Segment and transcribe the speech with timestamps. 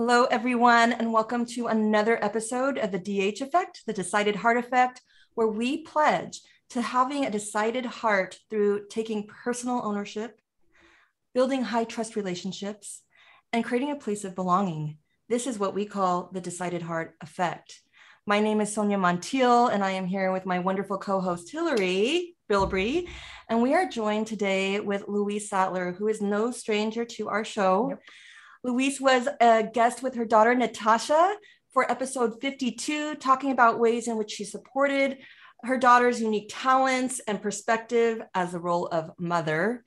[0.00, 5.00] Hello, everyone, and welcome to another episode of the DH Effect, the Decided Heart Effect,
[5.34, 6.40] where we pledge
[6.70, 10.40] to having a decided heart through taking personal ownership,
[11.34, 13.02] building high trust relationships,
[13.52, 14.98] and creating a place of belonging.
[15.28, 17.80] This is what we call the Decided Heart Effect.
[18.24, 22.36] My name is Sonia Montiel, and I am here with my wonderful co host, Hillary
[22.48, 23.08] Bilbrey.
[23.48, 27.88] And we are joined today with Louise Sattler, who is no stranger to our show.
[27.88, 28.00] Yep.
[28.64, 31.34] Louise was a guest with her daughter, Natasha,
[31.72, 35.18] for episode 52, talking about ways in which she supported
[35.64, 39.84] her daughter's unique talents and perspective as the role of mother.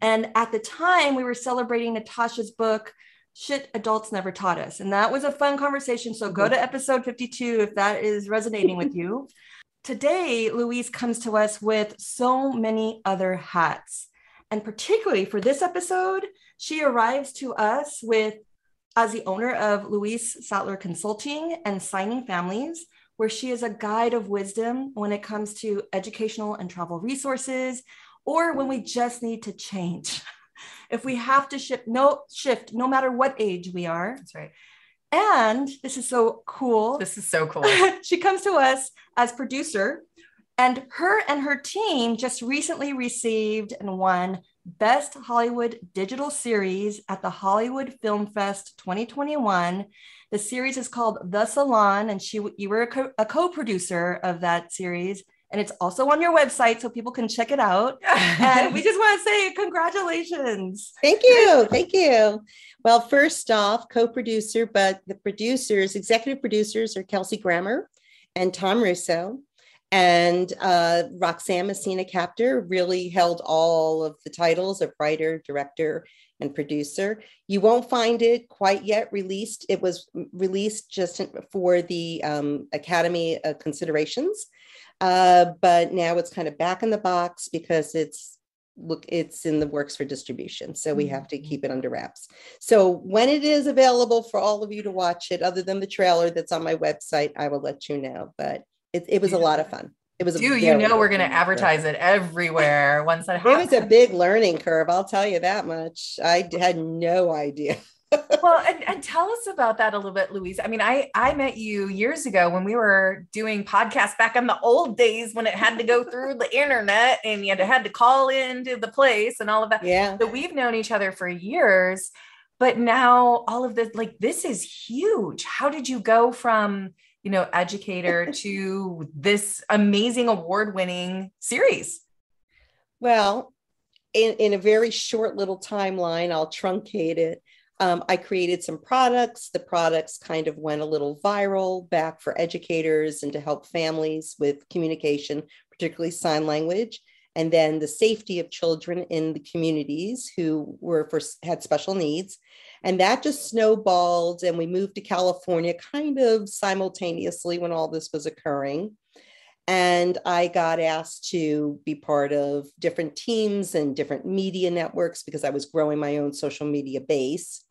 [0.00, 2.94] And at the time, we were celebrating Natasha's book,
[3.34, 4.80] Shit Adults Never Taught Us.
[4.80, 6.14] And that was a fun conversation.
[6.14, 6.64] So go to mm-hmm.
[6.64, 9.28] episode 52 if that is resonating with you.
[9.84, 14.08] Today, Louise comes to us with so many other hats.
[14.50, 16.26] And particularly for this episode,
[16.60, 18.34] she arrives to us with
[18.94, 22.84] as the owner of Louise Sattler Consulting and Signing Families,
[23.16, 27.82] where she is a guide of wisdom when it comes to educational and travel resources,
[28.26, 30.20] or when we just need to change.
[30.90, 34.16] if we have to shift, no shift, no matter what age we are.
[34.18, 34.50] That's right.
[35.10, 36.98] And this is so cool.
[36.98, 37.64] This is so cool.
[38.02, 40.02] she comes to us as producer,
[40.58, 47.22] and her and her team just recently received and won Best Hollywood Digital Series at
[47.22, 49.86] the Hollywood Film Fest 2021.
[50.30, 54.72] The series is called The Salon, and she you were a, co- producer of that
[54.72, 55.24] series.
[55.52, 57.98] And it's also on your website, so people can check it out.
[58.06, 60.92] and we just want to say congratulations.
[61.02, 61.66] Thank you.
[61.68, 62.40] Thank you.
[62.84, 67.88] Well, first off, co producer, but the producers, executive producers are Kelsey Grammer
[68.36, 69.40] and Tom Russo.
[69.92, 76.06] And uh, Roxanne Messina Captor really held all of the titles of writer, director,
[76.40, 77.22] and producer.
[77.48, 79.66] You won't find it quite yet released.
[79.68, 81.20] It was released just
[81.50, 84.46] for the um, Academy uh, considerations,
[85.00, 88.38] uh, but now it's kind of back in the box because it's
[88.76, 91.48] look it's in the works for distribution so we have to mm-hmm.
[91.48, 92.28] keep it under wraps
[92.60, 95.86] so when it is available for all of you to watch it other than the
[95.86, 98.62] trailer that's on my website i will let you know but
[98.92, 99.92] it, it was a lot of fun.
[100.18, 100.36] It was.
[100.36, 103.72] Do you know we're going to advertise it everywhere once that happens?
[103.72, 104.90] It was a big learning curve.
[104.90, 106.18] I'll tell you that much.
[106.22, 107.78] I had no idea.
[108.42, 110.58] well, and, and tell us about that a little bit, Louise.
[110.62, 114.46] I mean, I I met you years ago when we were doing podcasts back in
[114.46, 117.66] the old days when it had to go through the internet and you had to,
[117.66, 119.84] had to call into the place and all of that.
[119.84, 120.18] Yeah.
[120.18, 122.10] So we've known each other for years,
[122.58, 125.44] but now all of this, like, this is huge.
[125.44, 126.90] How did you go from
[127.22, 132.00] you know, educator to this amazing award winning series?
[132.98, 133.52] Well,
[134.14, 137.42] in, in a very short little timeline, I'll truncate it.
[137.78, 139.50] Um, I created some products.
[139.50, 144.36] The products kind of went a little viral back for educators and to help families
[144.38, 147.00] with communication, particularly sign language,
[147.34, 152.38] and then the safety of children in the communities who were for had special needs.
[152.82, 158.10] And that just snowballed, and we moved to California kind of simultaneously when all this
[158.12, 158.96] was occurring.
[159.68, 165.44] And I got asked to be part of different teams and different media networks because
[165.44, 167.64] I was growing my own social media base.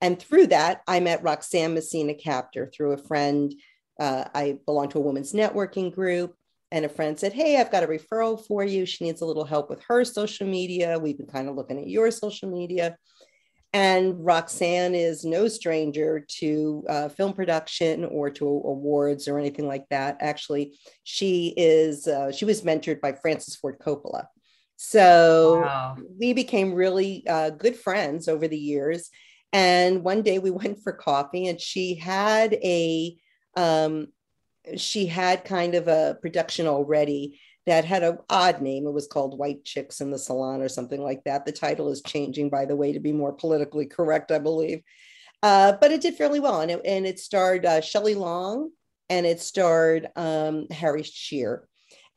[0.00, 3.54] And through that, I met Roxanne Messina Captor through a friend.
[4.00, 6.34] Uh, I belong to a women's networking group,
[6.70, 8.86] and a friend said, Hey, I've got a referral for you.
[8.86, 10.98] She needs a little help with her social media.
[10.98, 12.96] We've been kind of looking at your social media.
[13.74, 19.86] And Roxanne is no stranger to uh, film production or to awards or anything like
[19.90, 20.16] that.
[20.20, 24.24] Actually, she is uh, she was mentored by Francis Ford Coppola.
[24.76, 25.96] So wow.
[26.18, 29.10] we became really uh, good friends over the years.
[29.52, 33.16] And one day we went for coffee, and she had a
[33.54, 34.08] um,
[34.76, 38.86] she had kind of a production already that had an odd name.
[38.86, 41.44] It was called White Chicks in the Salon or something like that.
[41.44, 44.82] The title is changing, by the way, to be more politically correct, I believe.
[45.42, 46.62] Uh, but it did fairly well.
[46.62, 48.70] And it, and it starred uh, Shelley Long
[49.10, 51.68] and it starred um, Harry Shearer.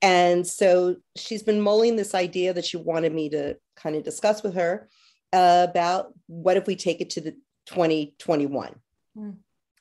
[0.02, 4.42] And so she's been mulling this idea that she wanted me to kind of discuss
[4.42, 4.90] with her
[5.34, 7.32] uh, about what if we take it to the
[7.68, 8.76] 2021.
[9.18, 9.36] Mm.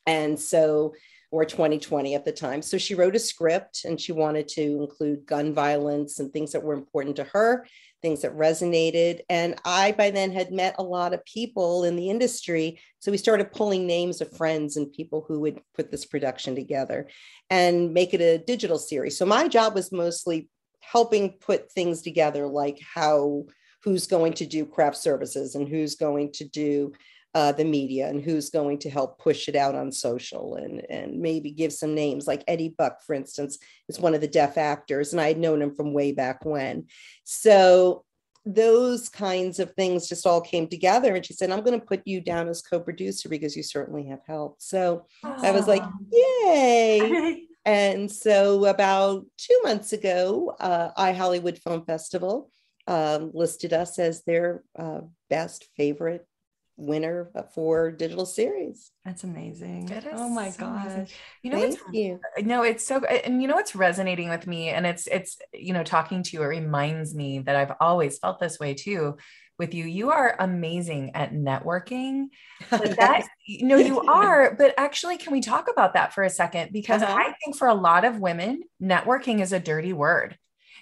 [0.06, 0.94] And so
[1.30, 2.60] or 2020 at the time.
[2.60, 6.62] So she wrote a script and she wanted to include gun violence and things that
[6.62, 7.66] were important to her,
[8.02, 9.20] things that resonated.
[9.28, 12.80] And I, by then, had met a lot of people in the industry.
[12.98, 17.08] So we started pulling names of friends and people who would put this production together
[17.48, 19.16] and make it a digital series.
[19.16, 20.48] So my job was mostly
[20.80, 23.44] helping put things together like how
[23.82, 26.92] who's going to do craft services and who's going to do
[27.34, 31.20] uh, the media and who's going to help push it out on social and and
[31.20, 35.12] maybe give some names like Eddie Buck, for instance, is one of the deaf actors,
[35.12, 36.86] and I had known him from way back when.
[37.24, 38.04] So
[38.46, 42.00] those kinds of things just all came together and she said i'm going to put
[42.06, 47.44] you down as co-producer because you certainly have helped so i was like yay.
[47.66, 52.50] And so about two months ago uh, iHollywood film festival
[52.86, 56.26] um, listed us as their uh, best favorite
[56.76, 58.90] winner for digital series.
[59.04, 59.90] That's amazing.
[60.12, 60.86] oh my so gosh.
[60.86, 61.08] Amazing.
[61.42, 62.20] You know, Thank you.
[62.38, 65.84] no, it's so, and you know, what's resonating with me and it's, it's, you know,
[65.84, 69.16] talking to you, it reminds me that I've always felt this way too
[69.60, 69.84] with you.
[69.84, 72.26] You are amazing at networking.
[72.70, 76.30] But that, you know, you are, but actually, can we talk about that for a
[76.30, 76.72] second?
[76.72, 77.14] Because uh-huh.
[77.14, 80.36] I think for a lot of women, networking is a dirty word.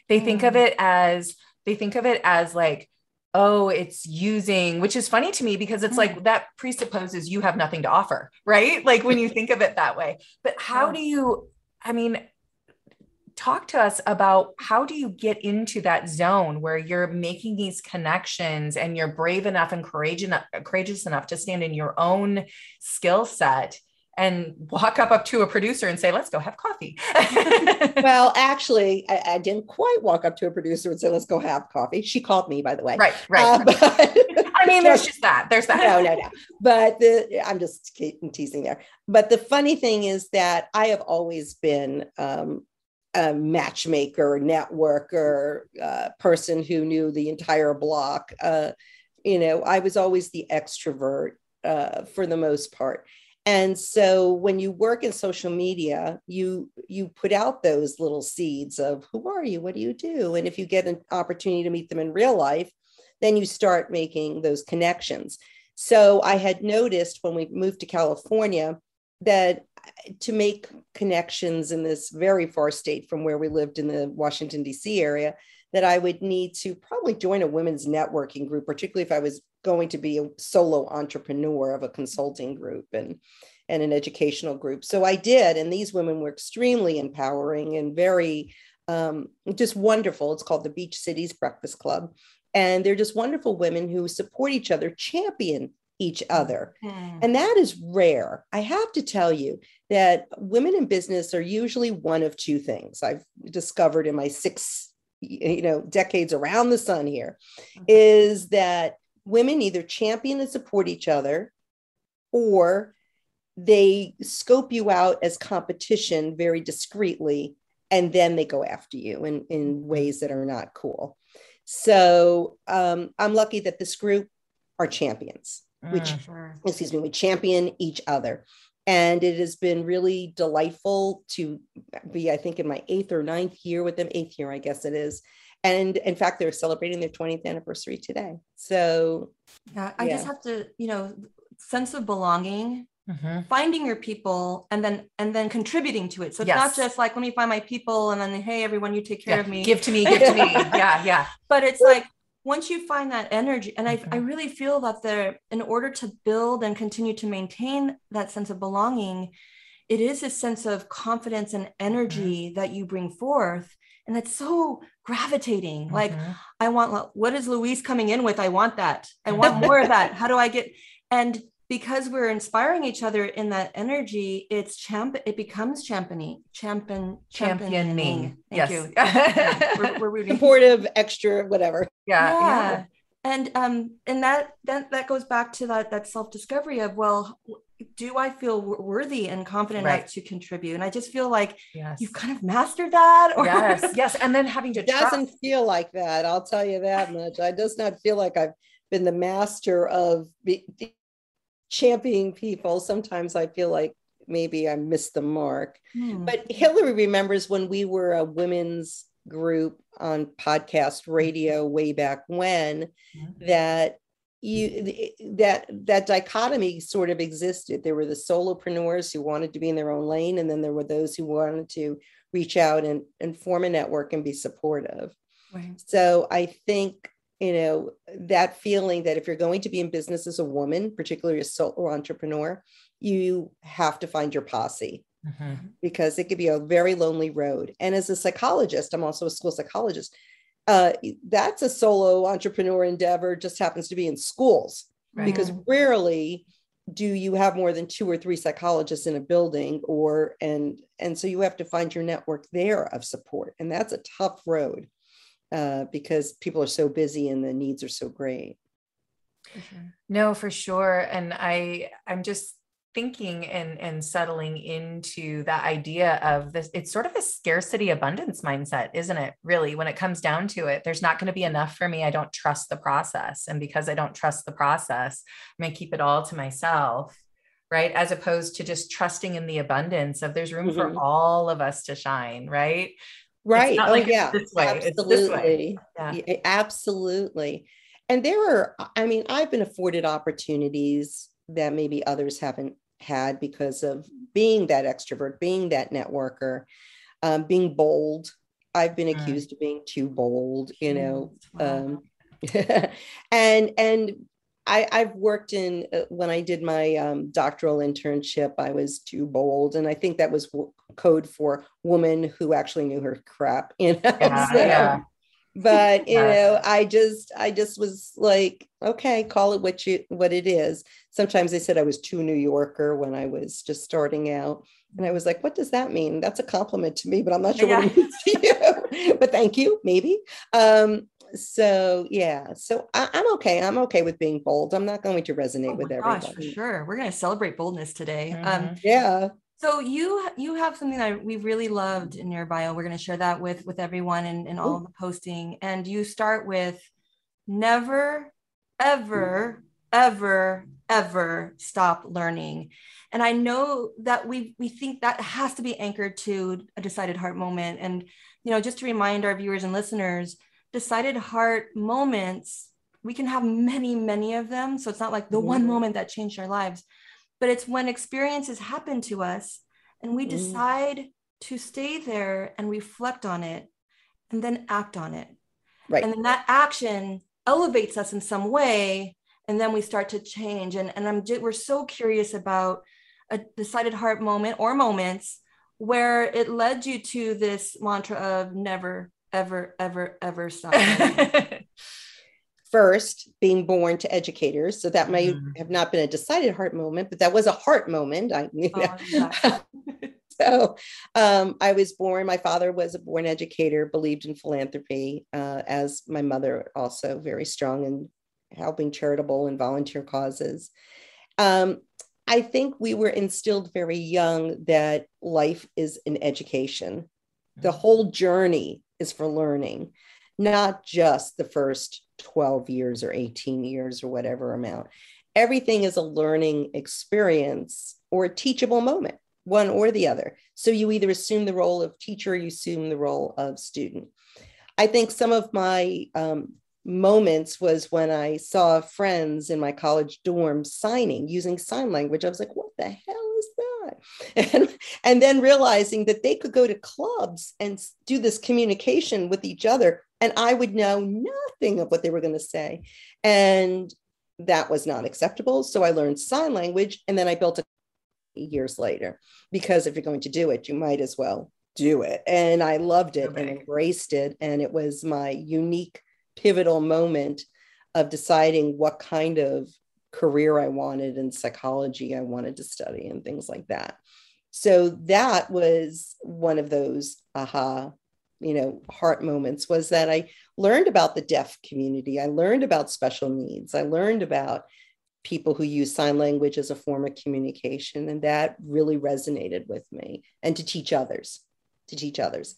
[0.08, 0.24] They mm.
[0.24, 0.66] think of mm.
[0.66, 1.36] it as,
[1.66, 2.90] they think of it as like,
[3.34, 6.22] oh, it's using, which is funny to me because it's like hmm.
[6.24, 8.84] that presupposes you have nothing to offer, right?
[8.84, 10.18] Like when you think of it that way.
[10.42, 11.48] But how do you,
[11.82, 12.20] I mean,
[13.36, 17.80] talk to us about how do you get into that zone where you're making these
[17.80, 22.46] connections and you're brave enough and courageous enough, courageous enough to stand in your own
[22.80, 23.78] skill set
[24.18, 26.98] and walk up up to a producer and say, "Let's go have coffee."
[28.02, 31.38] well, actually, I, I, didn't quite walk up to a producer and say, "Let's go
[31.38, 32.96] have coffee." She called me, by the way.
[32.96, 33.60] Right, right.
[33.60, 35.46] Uh, but, I mean, there's just that.
[35.48, 35.78] There's that.
[35.78, 36.30] No, no, no.
[36.60, 37.96] But the, I'm just
[38.32, 38.80] teasing there.
[39.06, 42.66] But the funny thing is that I have always been um,
[43.14, 48.32] a matchmaker, networker, uh, person who knew the entire block.
[48.42, 48.72] Uh,
[49.24, 51.32] you know, I was always the extrovert
[51.62, 53.06] uh, for the most part
[53.48, 58.78] and so when you work in social media you you put out those little seeds
[58.78, 59.62] of who are you?
[59.62, 60.34] What do you do?
[60.34, 62.70] And if you get an opportunity to meet them in real life
[63.22, 65.38] then you start making those connections.
[65.76, 68.78] So i had noticed when we moved to california
[69.22, 69.64] that
[70.20, 74.62] to make connections in this very far state from where we lived in the washington
[74.62, 75.34] d.c area
[75.72, 79.42] that I would need to probably join a women's networking group, particularly if I was
[79.64, 83.20] going to be a solo entrepreneur of a consulting group and
[83.70, 84.82] and an educational group.
[84.82, 88.54] So I did, and these women were extremely empowering and very
[88.88, 90.32] um, just wonderful.
[90.32, 92.14] It's called the Beach Cities Breakfast Club,
[92.54, 96.74] and they're just wonderful women who support each other, champion each other.
[96.82, 97.18] Mm.
[97.22, 98.44] And that is rare.
[98.52, 99.60] I have to tell you
[99.90, 104.92] that women in business are usually one of two things I've discovered in my six
[105.20, 107.38] you know decades around the sun here
[107.76, 107.84] okay.
[107.88, 108.94] is that
[109.28, 111.52] women either champion and support each other
[112.32, 112.94] or
[113.56, 117.56] they scope you out as competition very discreetly
[117.90, 121.16] and then they go after you in, in ways that are not cool.
[121.64, 124.28] So um, i'm lucky that this group
[124.78, 126.68] are champions which mm-hmm.
[126.68, 128.44] excuse me we champion each other.
[128.86, 131.60] And it has been really delightful to
[132.10, 134.08] be i think in my eighth or ninth year with them.
[134.12, 135.22] Eighth year i guess it is
[135.64, 139.30] and in fact they're celebrating their 20th anniversary today so
[139.74, 140.14] yeah i yeah.
[140.14, 141.14] just have to you know
[141.58, 143.40] sense of belonging mm-hmm.
[143.48, 146.56] finding your people and then and then contributing to it so it's yes.
[146.56, 149.36] not just like let me find my people and then hey everyone you take care
[149.36, 149.40] yeah.
[149.40, 152.04] of me give to me give to me yeah yeah but it's like
[152.44, 156.12] once you find that energy and I, I really feel that there in order to
[156.24, 159.32] build and continue to maintain that sense of belonging
[159.88, 162.54] it is a sense of confidence and energy mm-hmm.
[162.54, 163.76] that you bring forth
[164.08, 165.94] and it's so gravitating mm-hmm.
[165.94, 166.12] like
[166.58, 169.88] i want what is louise coming in with i want that i want more of
[169.88, 170.72] that how do i get
[171.10, 175.16] and because we're inspiring each other in that energy, it's champ.
[175.26, 178.38] It becomes championing, champion, championing.
[178.50, 178.70] Thank yes.
[178.70, 178.92] you.
[178.96, 180.34] yeah, we're, we're rooting.
[180.34, 181.86] Supportive, extra, whatever.
[182.06, 182.70] Yeah, yeah.
[182.70, 182.84] yeah.
[183.24, 187.38] And um, and that that that goes back to that that self discovery of well,
[187.96, 190.00] do I feel worthy and confident right.
[190.00, 190.74] enough to contribute?
[190.74, 192.00] And I just feel like yes.
[192.00, 193.34] you've kind of mastered that.
[193.36, 194.14] Or- yes, yes.
[194.14, 196.24] And then having to it doesn't feel like that.
[196.24, 197.40] I'll tell you that much.
[197.40, 198.52] I does not feel like I've
[198.90, 200.64] been the master of be-
[201.70, 203.94] championing people, sometimes I feel like
[204.26, 205.78] maybe I missed the mark.
[205.92, 206.24] Hmm.
[206.24, 212.88] But Hillary remembers when we were a women's group on podcast radio way back when
[213.16, 213.46] mm-hmm.
[213.46, 213.98] that
[214.40, 219.68] you that that dichotomy sort of existed there were the solopreneurs who wanted to be
[219.68, 221.98] in their own lane and then there were those who wanted to
[222.32, 225.12] reach out and, and form a network and be supportive
[225.52, 225.72] right.
[225.76, 230.26] so i think you know that feeling that if you're going to be in business
[230.28, 232.62] as a woman particularly a solo entrepreneur
[233.00, 235.54] you have to find your posse mm-hmm.
[235.82, 237.74] because it could be a very lonely road.
[237.80, 240.16] And as a psychologist i'm also a school psychologist
[240.68, 240.92] uh,
[241.26, 244.84] that's a solo entrepreneur endeavor just happens to be in schools.
[245.14, 245.24] Right.
[245.24, 246.44] because rarely
[246.92, 251.18] do you have more than two or three psychologists in a building or and and
[251.18, 253.54] so you have to find your network there of support.
[253.58, 254.86] And that's a tough road
[255.50, 258.58] uh, because people are so busy and the needs are so great.
[260.08, 261.06] No for sure.
[261.10, 262.54] And i i'm just
[262.98, 268.42] thinking and and settling into that idea of this it's sort of a scarcity abundance
[268.42, 269.76] mindset isn't it really?
[269.76, 272.10] When it comes down to it there's not going to be enough for me i
[272.10, 273.46] don't trust the process.
[273.46, 275.22] And because i don't trust the process
[275.58, 277.16] i'm going to keep it all to myself
[277.70, 277.92] right?
[277.92, 280.94] As opposed to just trusting in the abundance of there's room mm-hmm.
[280.94, 282.90] for all of us to shine right?
[283.44, 283.78] Right.
[283.80, 284.32] oh like yeah.
[284.32, 284.66] this way.
[284.88, 285.78] absolutely.
[285.96, 286.36] Yeah.
[286.44, 287.68] absolutely.
[288.08, 293.82] And there are i mean i've been afforded opportunities that maybe others haven't had because
[293.82, 296.64] of being that extrovert, being that networker,
[297.22, 298.30] um, being bold.
[298.74, 299.20] I've been mm.
[299.20, 301.32] accused of being too bold, you know.
[301.58, 302.02] Um,
[303.32, 304.12] and and
[304.66, 309.26] I, I've worked in uh, when I did my um, doctoral internship, I was too
[309.26, 313.72] bold, and I think that was w- code for woman who actually knew her crap.
[313.78, 315.00] You know, yeah, so, yeah
[315.62, 320.32] but you know i just i just was like okay call it what you what
[320.32, 320.84] it is.
[321.10, 324.64] Sometimes they said i was too new yorker when i was just starting out
[324.96, 326.20] and i was like what does that mean?
[326.20, 327.80] That's a compliment to me but i'm not sure yeah.
[327.80, 329.14] what it means to you.
[329.18, 330.18] But thank you maybe.
[330.52, 335.22] Um so yeah so I, am okay i'm okay with being bold i'm not going
[335.24, 338.68] to resonate oh with everyone for sure we're going to celebrate boldness today um, mm-hmm.
[338.70, 342.72] um yeah so you you have something that we really loved in your bio.
[342.72, 345.58] We're going to share that with with everyone and in, in all the posting.
[345.62, 346.80] And you start with
[347.48, 348.32] never,
[348.78, 352.70] ever, ever, ever stop learning.
[353.10, 357.16] And I know that we we think that has to be anchored to a decided
[357.16, 357.80] heart moment.
[357.80, 358.04] And
[358.44, 360.36] you know, just to remind our viewers and listeners,
[360.72, 362.70] decided heart moments,
[363.02, 364.78] we can have many, many of them.
[364.78, 366.84] So it's not like the one moment that changed our lives
[367.40, 369.60] but it's when experiences happen to us
[370.02, 370.30] and we mm.
[370.30, 371.06] decide
[371.40, 373.68] to stay there and reflect on it
[374.30, 375.28] and then act on it.
[375.88, 376.02] Right.
[376.02, 379.16] And then that action elevates us in some way
[379.46, 382.82] and then we start to change and, and I'm we're so curious about
[383.30, 385.40] a decided heart moment or moments
[385.78, 390.74] where it led you to this mantra of never ever ever ever stop
[392.70, 395.56] first being born to educators so that may mm.
[395.56, 398.70] have not been a decided heart moment but that was a heart moment i you
[398.74, 398.82] know.
[398.84, 399.58] oh, yeah.
[400.40, 400.76] so
[401.14, 406.02] um, i was born my father was a born educator believed in philanthropy uh, as
[406.08, 408.08] my mother also very strong in
[408.56, 410.70] helping charitable and volunteer causes
[411.38, 411.78] um,
[412.26, 417.08] i think we were instilled very young that life is an education
[417.56, 417.78] the mm.
[417.78, 419.92] whole journey is for learning
[420.38, 424.88] not just the first 12 years or 18 years or whatever amount.
[425.34, 430.36] Everything is a learning experience or a teachable moment, one or the other.
[430.54, 434.08] So you either assume the role of teacher, you assume the role of student.
[434.76, 440.20] I think some of my um, moments was when I saw friends in my college
[440.24, 442.24] dorm signing using sign language.
[442.24, 443.64] I was like, what the hell is that?
[444.54, 449.44] And, and then realizing that they could go to clubs and do this communication with
[449.44, 452.82] each other and I would know nothing of what they were going to say.
[453.22, 453.92] And
[454.40, 455.62] that was not acceptable.
[455.62, 457.66] So I learned sign language and then I built it
[458.34, 459.18] years later
[459.50, 462.22] because if you're going to do it, you might as well do it.
[462.26, 463.40] And I loved it okay.
[463.40, 464.36] and embraced it.
[464.40, 466.00] And it was my unique,
[466.36, 467.42] pivotal moment
[467.94, 469.68] of deciding what kind of
[470.12, 473.96] career I wanted in psychology I wanted to study and things like that.
[474.50, 477.92] So that was one of those aha
[478.40, 480.28] you know heart moments was that i
[480.58, 482.20] learned about the deaf community.
[482.20, 483.74] I learned about special needs.
[483.74, 484.64] I learned about
[485.24, 489.86] people who use sign language as a form of communication and that really resonated with
[489.92, 491.40] me and to teach others
[491.88, 492.56] to teach others.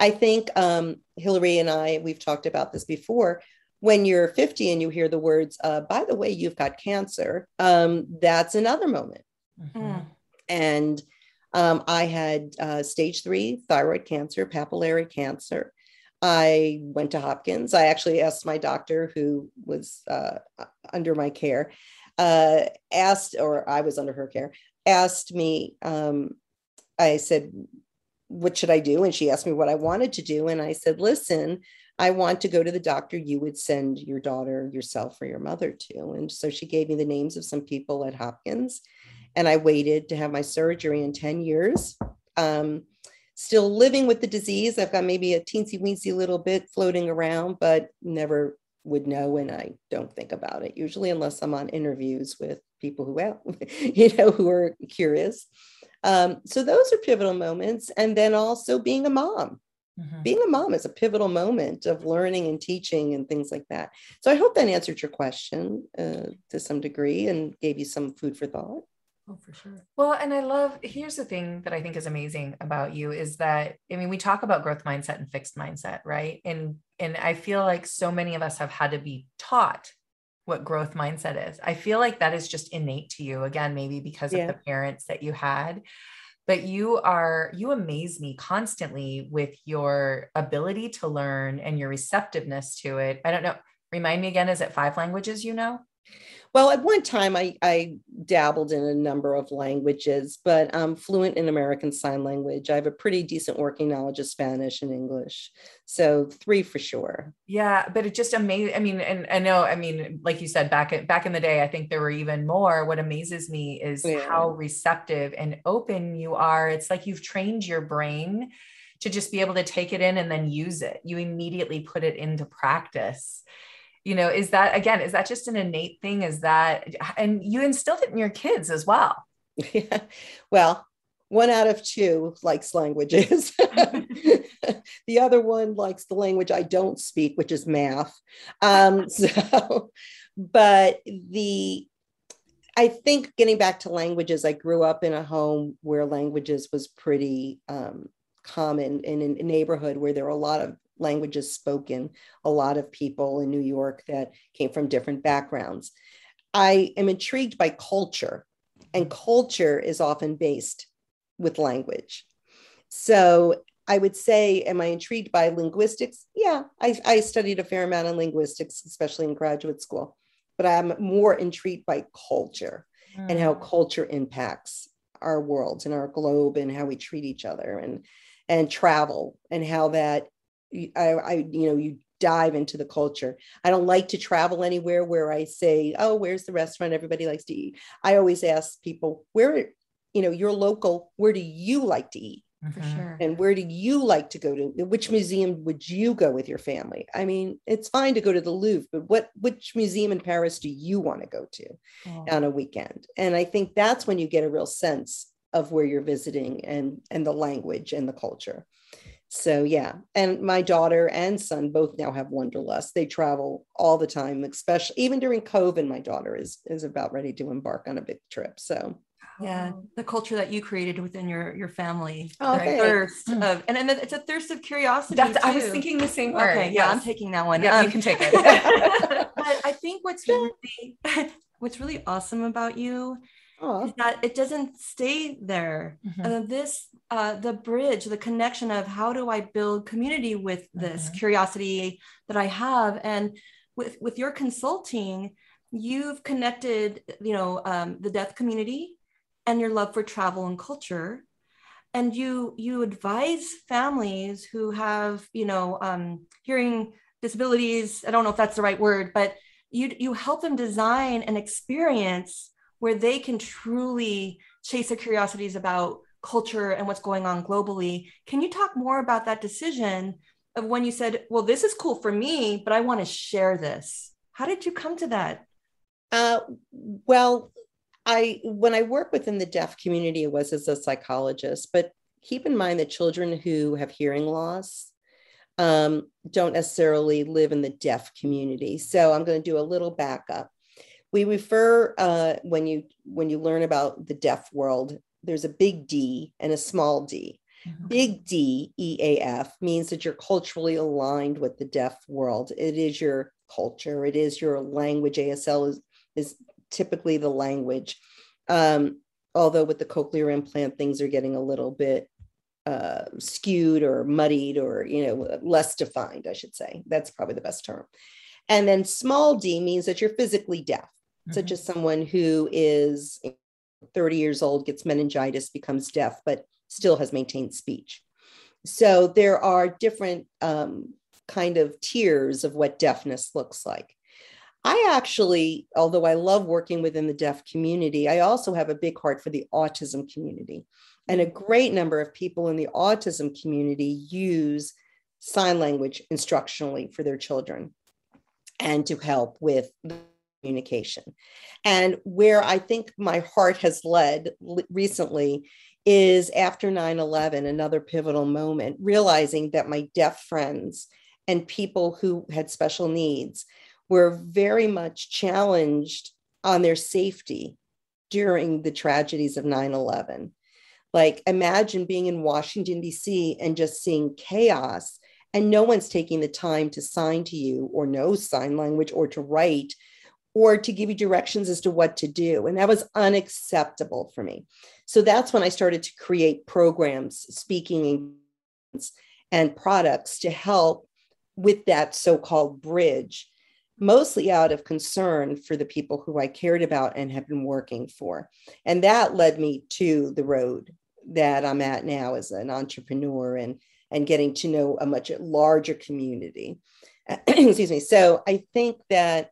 [0.00, 3.42] I think um, hillary and i we've talked about this before
[3.80, 7.46] when you're 50 and you hear the words uh, by the way you've got cancer
[7.58, 9.22] um, that's another moment.
[9.60, 10.00] Mm-hmm.
[10.48, 11.02] and
[11.54, 15.72] um, I had uh, stage three thyroid cancer, papillary cancer.
[16.20, 17.74] I went to Hopkins.
[17.74, 20.38] I actually asked my doctor, who was uh,
[20.92, 21.72] under my care,
[22.16, 22.60] uh,
[22.92, 24.52] asked, or I was under her care,
[24.86, 26.30] asked me, um,
[26.98, 27.52] I said,
[28.28, 29.02] What should I do?
[29.04, 30.48] And she asked me what I wanted to do.
[30.48, 31.60] And I said, Listen,
[31.98, 35.38] I want to go to the doctor you would send your daughter, yourself, or your
[35.38, 36.12] mother to.
[36.12, 38.80] And so she gave me the names of some people at Hopkins
[39.36, 41.96] and I waited to have my surgery in 10 years.
[42.36, 42.84] Um,
[43.34, 44.78] still living with the disease.
[44.78, 49.50] I've got maybe a teensy weensy little bit floating around, but never would know and
[49.50, 54.30] I don't think about it usually unless I'm on interviews with people who you know
[54.30, 55.46] who are curious.
[56.04, 59.60] Um, so those are pivotal moments, and then also being a mom.
[60.00, 60.22] Mm-hmm.
[60.22, 63.90] Being a mom is a pivotal moment of learning and teaching and things like that.
[64.20, 68.14] So I hope that answered your question uh, to some degree and gave you some
[68.14, 68.84] food for thought.
[69.28, 69.86] Oh, for sure.
[69.96, 73.36] Well, and I love, here's the thing that I think is amazing about you is
[73.36, 76.40] that, I mean, we talk about growth mindset and fixed mindset, right?
[76.44, 79.92] And, and I feel like so many of us have had to be taught
[80.44, 81.60] what growth mindset is.
[81.62, 84.40] I feel like that is just innate to you again, maybe because yeah.
[84.40, 85.82] of the parents that you had.
[86.48, 92.80] But you are, you amaze me constantly with your ability to learn and your receptiveness
[92.80, 93.20] to it.
[93.24, 93.54] I don't know.
[93.92, 95.78] Remind me again, is it five languages you know?
[96.54, 97.94] Well, at one time I, I
[98.26, 102.68] dabbled in a number of languages, but I'm fluent in American Sign Language.
[102.68, 105.50] I have a pretty decent working knowledge of Spanish and English.
[105.86, 107.32] So three for sure.
[107.46, 108.74] Yeah, but it just amazing.
[108.74, 111.40] I mean, and I know, I mean, like you said, back in, back in the
[111.40, 112.84] day, I think there were even more.
[112.84, 114.20] What amazes me is yeah.
[114.20, 116.68] how receptive and open you are.
[116.68, 118.50] It's like you've trained your brain
[119.00, 121.00] to just be able to take it in and then use it.
[121.02, 123.42] You immediately put it into practice
[124.04, 126.22] you know is that again is that just an innate thing?
[126.22, 129.16] Is that and you instilled it in your kids as well.
[129.72, 130.00] Yeah.
[130.50, 130.86] Well
[131.28, 133.54] one out of two likes languages.
[135.06, 138.18] The other one likes the language i don't speak which is math.
[138.60, 139.90] Um, so
[140.36, 141.86] but the
[142.76, 146.88] i think getting back to languages i grew up in a home where languages was
[146.88, 148.08] pretty um,
[148.42, 152.10] common in a neighborhood where there were a lot of languages spoken,
[152.44, 155.92] a lot of people in New York that came from different backgrounds.
[156.54, 158.44] I am intrigued by culture,
[158.92, 160.86] and culture is often based
[161.38, 162.24] with language.
[162.88, 166.26] So I would say, am I intrigued by linguistics?
[166.34, 170.16] Yeah, I, I studied a fair amount of linguistics, especially in graduate school,
[170.56, 173.26] but I'm more intrigued by culture mm.
[173.28, 173.62] and how hmm.
[173.62, 174.88] culture impacts
[175.20, 178.04] our world and our globe and how we treat each other and
[178.48, 180.26] and travel and how that
[180.96, 183.36] I, I you know you dive into the culture.
[183.64, 187.44] I don't like to travel anywhere where I say, "Oh, where's the restaurant everybody likes
[187.44, 189.70] to eat?" I always ask people, "Where,
[190.12, 191.12] you know, you're local.
[191.16, 192.96] Where do you like to eat?" For mm-hmm.
[192.96, 193.16] sure.
[193.20, 194.84] And where do you like to go to?
[194.84, 197.08] Which museum would you go with your family?
[197.12, 200.60] I mean, it's fine to go to the Louvre, but what which museum in Paris
[200.60, 201.66] do you want to go to
[202.06, 202.24] oh.
[202.30, 203.08] on a weekend?
[203.16, 207.00] And I think that's when you get a real sense of where you're visiting and
[207.10, 208.64] and the language and the culture
[209.34, 214.06] so yeah and my daughter and son both now have wanderlust they travel all the
[214.06, 218.02] time especially even during covid my daughter is is about ready to embark on a
[218.02, 218.94] big trip so
[219.40, 222.76] yeah the culture that you created within your your family oh, okay.
[222.76, 226.34] thirst of and, and it's a thirst of curiosity That's, i was thinking the same
[226.34, 226.92] word okay yeah yes.
[226.92, 228.32] i'm taking that one yeah um, you can take it
[229.34, 230.50] but i think what's really
[231.58, 233.16] what's really awesome about you
[233.62, 233.86] Aww.
[233.86, 235.98] is that it doesn't stay there.
[236.04, 236.26] Mm-hmm.
[236.26, 241.04] Uh, this, uh, the bridge, the connection of how do I build community with this
[241.04, 241.18] mm-hmm.
[241.18, 243.36] curiosity that I have, and
[243.76, 245.34] with with your consulting,
[245.70, 248.96] you've connected, you know, um, the deaf community
[249.44, 251.22] and your love for travel and culture,
[251.92, 258.06] and you you advise families who have, you know, um, hearing disabilities.
[258.08, 259.36] I don't know if that's the right word, but
[259.70, 266.00] you you help them design an experience where they can truly chase their curiosities about
[266.22, 268.10] culture and what's going on globally.
[268.26, 270.16] Can you talk more about that decision
[270.56, 273.56] of when you said, well, this is cool for me, but I want to share
[273.56, 274.12] this?
[274.32, 275.46] How did you come to that?
[276.10, 276.40] Uh,
[276.72, 277.52] well,
[278.04, 282.46] I when I work within the deaf community, it was as a psychologist, but keep
[282.46, 284.90] in mind that children who have hearing loss
[285.58, 288.78] um, don't necessarily live in the deaf community.
[288.78, 290.50] So I'm going to do a little backup
[291.12, 295.86] we refer uh, when you when you learn about the deaf world there's a big
[295.86, 297.38] d and a small d.
[297.66, 297.86] Mm-hmm.
[297.86, 302.50] big d eaf means that you're culturally aligned with the deaf world.
[302.58, 304.04] It is your culture.
[304.04, 305.16] It is your language.
[305.16, 305.80] Asl is,
[306.16, 306.34] is
[306.72, 308.00] typically the language.
[308.48, 309.00] Um,
[309.34, 312.08] although with the cochlear implant things are getting a little bit
[312.66, 316.82] uh, skewed or muddied or you know less defined i should say.
[316.86, 317.84] That's probably the best term.
[318.48, 320.80] And then small d means that you're physically deaf
[321.28, 321.32] mm-hmm.
[321.32, 323.20] such as someone who is
[323.94, 328.02] 30 years old, gets meningitis, becomes deaf, but still has maintained speech.
[328.64, 330.94] So there are different um,
[331.28, 333.94] kind of tiers of what deafness looks like.
[334.64, 338.98] I actually, although I love working within the deaf community, I also have a big
[338.98, 340.64] heart for the autism community.
[341.08, 344.72] And a great number of people in the autism community use
[345.18, 347.74] sign language instructionally for their children.
[348.60, 349.72] and to help with
[350.42, 351.04] communication.
[351.64, 354.30] And where I think my heart has led
[354.70, 355.48] recently
[355.86, 360.88] is after 9 11, another pivotal moment, realizing that my deaf friends
[361.26, 363.46] and people who had special needs
[363.88, 366.10] were very much challenged
[366.44, 367.56] on their safety
[368.10, 370.32] during the tragedies of 9 11.
[370.92, 374.98] Like, imagine being in Washington, D.C., and just seeing chaos,
[375.32, 379.08] and no one's taking the time to sign to you or know sign language or
[379.08, 379.74] to write
[380.34, 382.46] or to give you directions as to what to do.
[382.46, 384.46] And that was unacceptable for me.
[384.86, 388.14] So that's when I started to create programs, speaking
[389.30, 390.88] and products to help
[391.36, 393.30] with that so called bridge,
[393.78, 397.88] mostly out of concern for the people who I cared about and have been working
[397.88, 398.28] for.
[398.64, 400.74] And that led me to the road
[401.12, 405.74] that I'm at now as an entrepreneur and, and getting to know a much larger
[405.74, 406.58] community.
[407.26, 407.80] Excuse me.
[407.80, 409.30] So I think that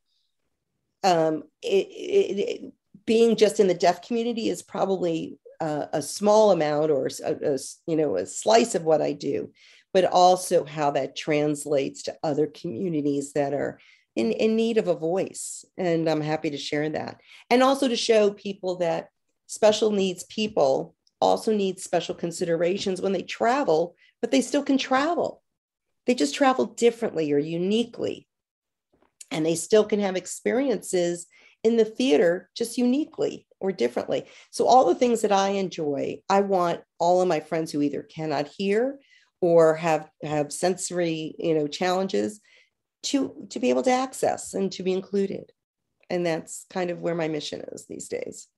[1.02, 2.72] um, it, it, it,
[3.06, 7.58] being just in the deaf community is probably uh, a small amount or a, a,
[7.86, 9.50] you know a slice of what I do,
[9.92, 13.78] but also how that translates to other communities that are
[14.16, 15.64] in, in need of a voice.
[15.76, 17.20] And I'm happy to share that.
[17.48, 19.08] And also to show people that
[19.46, 25.42] special needs people also need special considerations when they travel, but they still can travel.
[26.06, 28.26] They just travel differently or uniquely
[29.30, 31.26] and they still can have experiences
[31.62, 34.26] in the theater just uniquely or differently.
[34.50, 38.02] So all the things that I enjoy, I want all of my friends who either
[38.02, 38.98] cannot hear
[39.40, 42.40] or have have sensory, you know, challenges
[43.04, 45.52] to to be able to access and to be included.
[46.08, 48.48] And that's kind of where my mission is these days.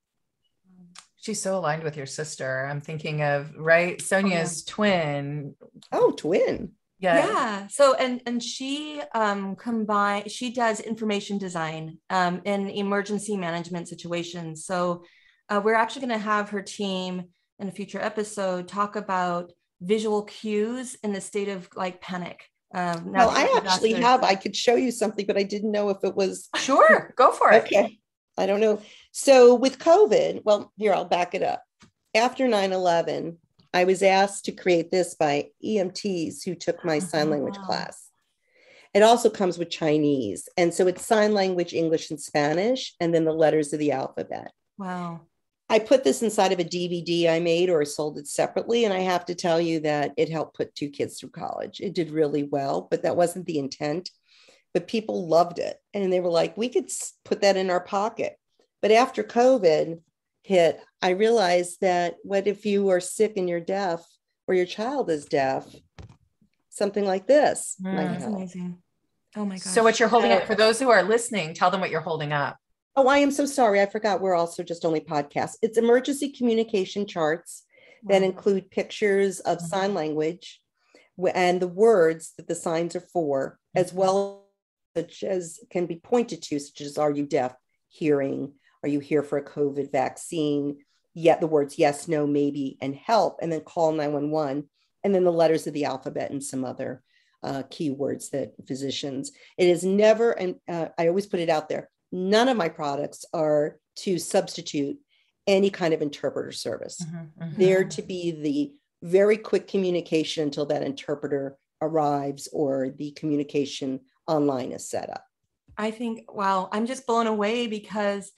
[1.20, 2.66] She's so aligned with your sister.
[2.66, 4.74] I'm thinking of right Sonia's oh, yeah.
[4.74, 5.54] twin.
[5.92, 12.40] Oh, twin yeah yeah so and and she um combine she does information design um
[12.44, 14.64] in emergency management situations.
[14.64, 15.04] So
[15.48, 17.24] uh, we're actually going to have her team
[17.58, 23.12] in a future episode talk about visual cues in the state of like panic um
[23.12, 24.22] well i actually have.
[24.22, 27.52] i could show you something but i didn't know if it was sure go for
[27.52, 27.64] it.
[27.64, 27.98] Okay
[28.38, 28.80] i don't know.
[29.10, 31.62] So with covid well here i'll back it up.
[32.14, 33.36] After 9-11
[33.74, 37.30] I was asked to create this by EMTs who took my sign uh-huh.
[37.30, 37.66] language oh.
[37.66, 38.08] class.
[38.94, 40.48] It also comes with Chinese.
[40.56, 44.52] And so it's sign language, English, and Spanish, and then the letters of the alphabet.
[44.76, 45.22] Wow.
[45.70, 48.85] I put this inside of a DVD I made or sold it separately.
[48.85, 51.80] And I have to tell you that it helped put two kids through college.
[51.80, 54.11] It did really well, but that wasn't the intent.
[54.74, 55.78] But people loved it.
[55.94, 56.90] And they were like, we could
[57.24, 58.37] put that in our pocket.
[58.82, 60.00] But after COVID,
[60.42, 64.05] hit, I realized that what if you are sick and you're deaf
[64.46, 65.66] or your child is deaf?
[66.70, 67.76] Something like this.
[67.83, 68.78] Mm, that's amazing.
[69.37, 69.62] Oh my God.
[69.62, 72.33] So, what you're holding up for those who are listening, tell them what you're holding
[72.33, 72.57] up.
[72.94, 73.81] Oh, I am so sorry.
[73.81, 75.57] I forgot we're also just only podcasts.
[75.62, 77.64] It's emergency communication charts
[78.02, 78.12] wow.
[78.12, 79.66] that include pictures of mm-hmm.
[79.66, 80.61] sign language
[81.35, 83.98] and the words that the signs are for, as mm-hmm.
[83.98, 84.46] well
[84.94, 87.55] as can be pointed to, such as are you deaf,
[87.88, 88.52] hearing,
[88.83, 90.79] are you here for a COVID vaccine?
[91.14, 94.68] Yet the words yes, no, maybe, and help, and then call 911,
[95.05, 97.03] and then the letters of the alphabet and some other
[97.42, 99.33] uh, keywords that physicians.
[99.59, 103.25] It is never, and uh, I always put it out there none of my products
[103.33, 104.99] are to substitute
[105.47, 107.03] any kind of interpreter service.
[107.03, 107.61] Mm-hmm, mm-hmm.
[107.61, 114.71] They're to be the very quick communication until that interpreter arrives or the communication online
[114.71, 115.25] is set up.
[115.77, 118.31] I think, wow, I'm just blown away because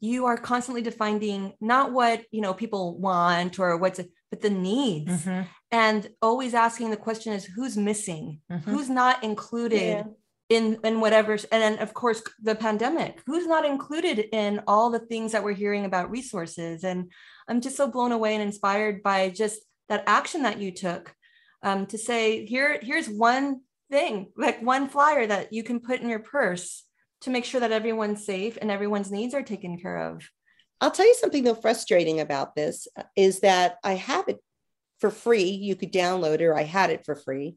[0.00, 5.24] you are constantly defining not what you know people want or what's but the needs
[5.24, 5.42] mm-hmm.
[5.70, 8.70] and always asking the question is who's missing mm-hmm.
[8.70, 10.04] who's not included yeah.
[10.48, 14.98] in in whatever and then of course the pandemic who's not included in all the
[14.98, 17.10] things that we're hearing about resources and
[17.48, 21.14] i'm just so blown away and inspired by just that action that you took
[21.62, 23.60] um, to say here here's one
[23.90, 26.84] thing like one flyer that you can put in your purse
[27.22, 30.28] to make sure that everyone's safe and everyone's needs are taken care of.
[30.80, 34.38] I'll tell you something though frustrating about this uh, is that I have it
[34.98, 35.50] for free.
[35.50, 37.56] You could download it, or I had it for free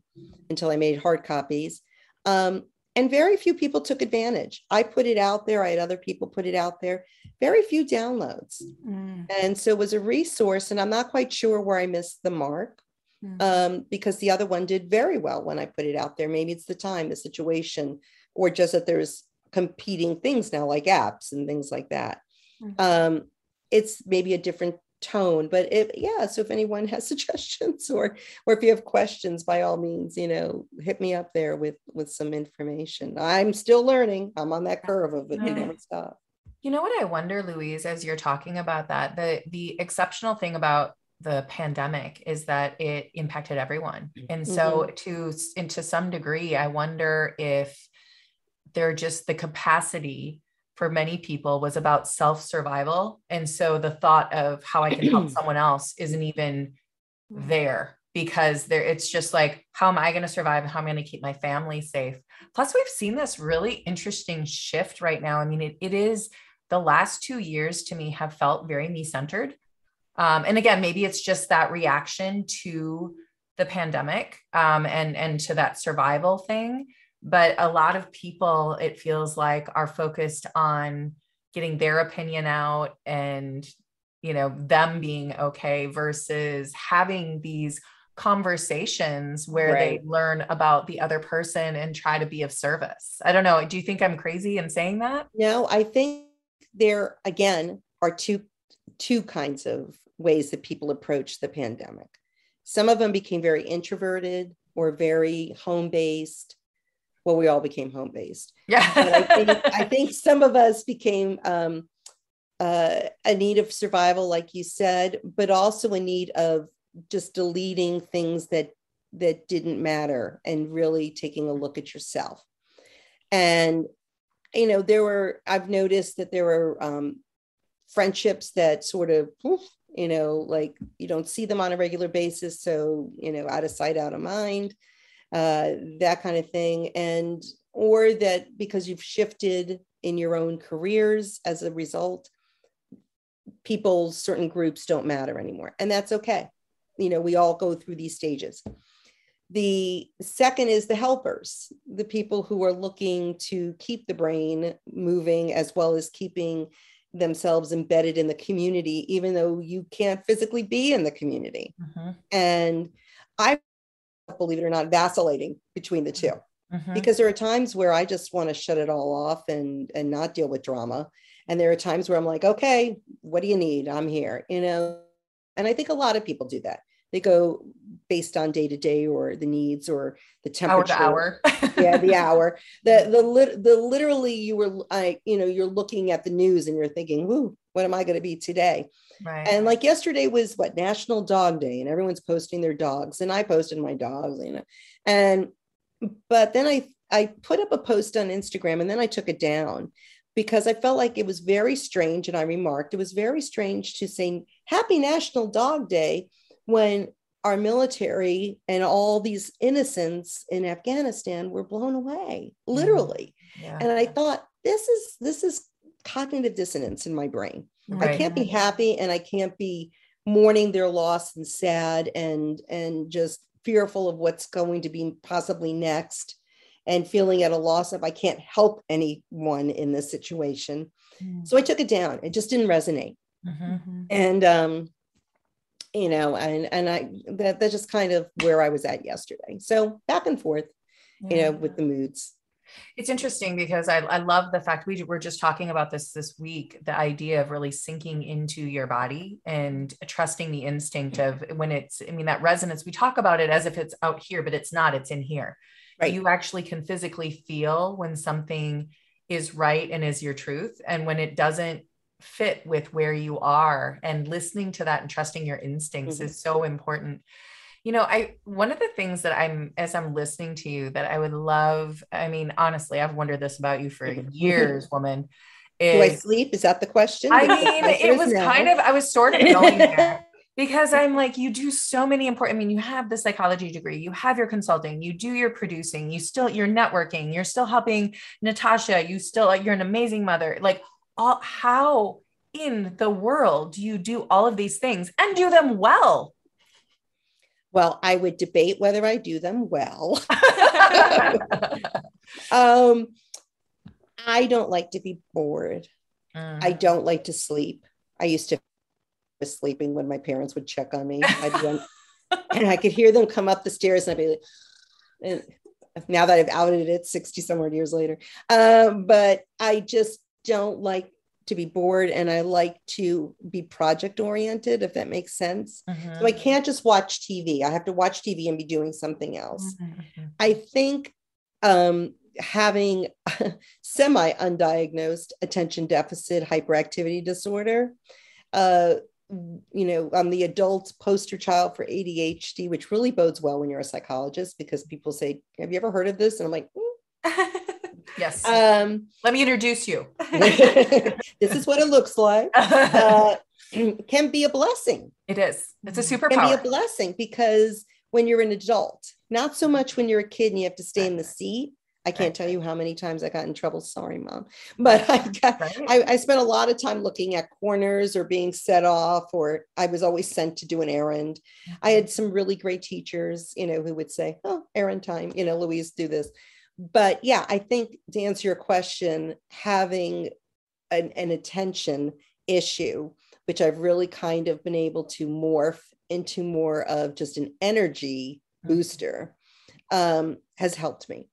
[0.50, 1.82] until I made hard copies.
[2.26, 2.64] Um,
[2.96, 4.64] and very few people took advantage.
[4.70, 7.06] I put it out there, I had other people put it out there,
[7.42, 8.62] very few downloads.
[8.88, 9.26] Mm.
[9.42, 12.32] And so it was a resource, and I'm not quite sure where I missed the
[12.32, 12.82] mark.
[13.24, 13.42] Mm.
[13.42, 16.28] Um, because the other one did very well when I put it out there.
[16.28, 18.02] Maybe it's the time, the situation,
[18.36, 22.20] or just that there's competing things now, like apps and things like that.
[22.62, 22.82] Mm-hmm.
[22.82, 23.24] Um,
[23.72, 28.54] it's maybe a different tone but if yeah so if anyone has suggestions or or
[28.54, 32.10] if you have questions by all means you know hit me up there with with
[32.10, 36.18] some information i'm still learning i'm on that curve of it you never stop
[36.62, 40.56] you know what i wonder louise as you're talking about that the the exceptional thing
[40.56, 44.96] about the pandemic is that it impacted everyone and so mm-hmm.
[44.96, 47.88] to and to some degree i wonder if
[48.74, 50.42] they're just the capacity
[50.76, 53.22] for many people was about self survival.
[53.30, 56.74] And so the thought of how I can help someone else isn't even
[57.30, 60.64] there because there it's just like how am i going to survive?
[60.64, 62.20] And how am i going to keep my family safe?
[62.54, 65.40] Plus we've seen this really interesting shift right now.
[65.40, 66.30] I mean it, it is
[66.70, 69.56] the last two years to me have felt very me centered.
[70.16, 73.16] Um, and again maybe it's just that reaction to
[73.58, 76.88] the pandemic um, and and to that survival thing
[77.24, 81.14] but a lot of people it feels like are focused on
[81.54, 83.68] getting their opinion out and
[84.22, 87.80] you know them being okay versus having these
[88.16, 90.02] conversations where right.
[90.02, 93.20] they learn about the other person and try to be of service.
[93.26, 93.66] I don't know.
[93.66, 95.28] Do you think I'm crazy in saying that?
[95.34, 96.28] No, I think
[96.76, 98.42] there again are two
[99.00, 102.08] two kinds of ways that people approach the pandemic.
[102.64, 106.56] Some of them became very introverted or very home based
[107.26, 108.54] well, we all became home based.
[108.68, 108.86] Yeah.
[108.96, 111.88] I think, I think some of us became um,
[112.60, 116.68] uh, a need of survival, like you said, but also a need of
[117.10, 118.72] just deleting things that
[119.16, 122.44] that didn't matter and really taking a look at yourself.
[123.32, 123.86] And
[124.54, 127.18] you know, there were I've noticed that there were um,
[127.90, 129.30] friendships that sort of
[129.96, 133.64] you know like you don't see them on a regular basis so you know out
[133.64, 134.74] of sight out of mind
[135.34, 136.90] uh, that kind of thing.
[136.96, 137.44] And,
[137.74, 142.30] or that because you've shifted in your own careers as a result,
[143.64, 145.74] people, certain groups don't matter anymore.
[145.80, 146.50] And that's okay.
[146.98, 148.64] You know, we all go through these stages.
[149.50, 155.54] The second is the helpers, the people who are looking to keep the brain moving
[155.54, 156.68] as well as keeping
[157.14, 161.76] themselves embedded in the community, even though you can't physically be in the community.
[161.80, 162.12] Mm-hmm.
[162.32, 162.90] And
[163.38, 163.60] I
[164.44, 166.32] believe it or not, vacillating between the 2
[166.74, 166.94] mm-hmm.
[166.94, 170.10] Because there are times where I just want to shut it all off and and
[170.10, 171.10] not deal with drama.
[171.48, 173.88] And there are times where I'm like, okay, what do you need?
[173.88, 175.00] I'm here, you know.
[175.58, 176.80] And I think a lot of people do that.
[177.12, 177.66] They go
[178.10, 180.94] based on day to day or the needs or the temperature.
[180.94, 181.72] Hour hour.
[181.78, 182.58] yeah, the hour.
[182.84, 186.68] The the lit, the literally you were like, you know, you're looking at the news
[186.68, 188.88] and you're thinking, "Ooh, what am I going to be today?"
[189.24, 189.48] Right.
[189.48, 193.44] And like yesterday was what National Dog Day, and everyone's posting their dogs, and I
[193.44, 194.64] posted my dogs, you know.
[195.06, 195.50] And
[196.30, 199.40] but then I I put up a post on Instagram, and then I took it
[199.40, 199.92] down
[200.36, 204.00] because I felt like it was very strange, and I remarked it was very strange
[204.00, 206.28] to say Happy National Dog Day
[206.66, 207.10] when
[207.44, 212.74] our military and all these innocents in Afghanistan were blown away, mm-hmm.
[212.74, 213.36] literally.
[213.62, 213.78] Yeah.
[213.80, 215.68] And I thought this is this is
[216.06, 218.12] cognitive dissonance in my brain Right.
[218.12, 219.92] I can't be happy and I can't be
[220.26, 225.74] mourning their loss and sad and and just fearful of what's going to be possibly
[225.74, 226.38] next
[226.86, 230.92] and feeling at a loss of I can't help anyone in this situation.
[231.22, 231.48] Mm.
[231.48, 232.20] So I took it down.
[232.24, 233.16] It just didn't resonate.
[233.46, 233.64] Mm-hmm.
[233.64, 234.04] mm-hmm.
[234.10, 234.90] And um
[235.94, 239.60] you know and and I that that's just kind of where I was at yesterday.
[239.60, 240.66] So back and forth,
[241.22, 241.36] yeah.
[241.36, 242.34] you know, with the moods.
[242.96, 246.36] It's interesting because I, I love the fact we were just talking about this this
[246.40, 251.72] week the idea of really sinking into your body and trusting the instinct of when
[251.72, 254.54] it's, I mean, that resonance, we talk about it as if it's out here, but
[254.54, 255.58] it's not, it's in here.
[256.02, 256.14] Right.
[256.14, 258.90] You actually can physically feel when something
[259.30, 260.82] is right and is your truth.
[260.88, 261.84] And when it doesn't
[262.22, 266.26] fit with where you are and listening to that and trusting your instincts mm-hmm.
[266.26, 267.22] is so important
[267.84, 271.12] you know, I one of the things that I'm as I'm listening to you that
[271.12, 275.30] I would love, I mean, honestly, I've wondered this about you for years, woman.
[275.80, 276.50] Is, Do I sleep?
[276.54, 277.32] Is that the question?
[277.34, 281.38] I mean, it was kind of, I was sort of going there because I'm like,
[281.38, 284.48] you do so many important, I mean, you have the psychology degree, you have your
[284.48, 289.48] consulting, you do your producing, you still, you're networking, you're still helping Natasha, you still,
[289.48, 290.58] like you're an amazing mother.
[290.62, 290.82] Like,
[291.18, 292.20] all, how
[292.54, 296.33] in the world do you do all of these things and do them well?
[297.74, 300.22] Well, I would debate whether I do them well.
[302.52, 303.08] um,
[304.26, 305.88] I don't like to be bored.
[306.36, 306.64] Mm.
[306.64, 307.86] I don't like to sleep.
[308.20, 308.60] I used to
[309.40, 311.22] be sleeping when my parents would check on me.
[311.24, 311.82] I'd run,
[312.56, 314.44] and I could hear them come up the stairs, and I'd be like,
[315.22, 315.44] and
[316.08, 318.18] now that I've outed it 60 some odd years later.
[318.50, 321.12] Um, but I just don't like
[321.48, 325.84] to be bored and I like to be project oriented, if that makes sense.
[325.90, 326.20] Mm-hmm.
[326.20, 327.64] So I can't just watch TV.
[327.64, 329.76] I have to watch TV and be doing something else.
[329.82, 330.24] Mm-hmm.
[330.40, 331.14] I think
[331.62, 333.08] um, having
[333.82, 337.94] semi undiagnosed attention deficit hyperactivity disorder,
[338.52, 338.96] uh,
[339.30, 343.80] you know, I'm the adult poster child for ADHD, which really bodes well when you're
[343.80, 346.40] a psychologist because people say, Have you ever heard of this?
[346.40, 347.60] And I'm like, mm.
[348.18, 348.46] Yes.
[348.46, 350.08] Um, Let me introduce you.
[350.32, 352.50] this is what it looks like.
[352.56, 353.36] Uh,
[354.08, 355.12] can be a blessing.
[355.28, 355.70] It is.
[355.86, 356.30] It's a superpower.
[356.30, 360.28] Can be a blessing because when you're an adult, not so much when you're a
[360.28, 361.74] kid and you have to stay in the seat.
[362.06, 363.80] I can't tell you how many times I got in trouble.
[363.80, 364.48] Sorry, mom.
[364.78, 365.82] But I got right.
[365.88, 369.62] I, I, spent a lot of time looking at corners or being set off, or
[369.78, 371.40] I was always sent to do an errand.
[371.82, 375.46] I had some really great teachers, you know, who would say, Oh, errand time, you
[375.46, 376.28] know, Louise, do this
[376.78, 380.30] but yeah, I think to answer your question, having
[380.92, 382.14] an, an attention
[382.48, 383.12] issue,
[383.46, 388.42] which I've really kind of been able to morph into more of just an energy
[388.66, 388.76] mm-hmm.
[388.76, 389.36] booster,
[389.92, 391.30] um, has helped me.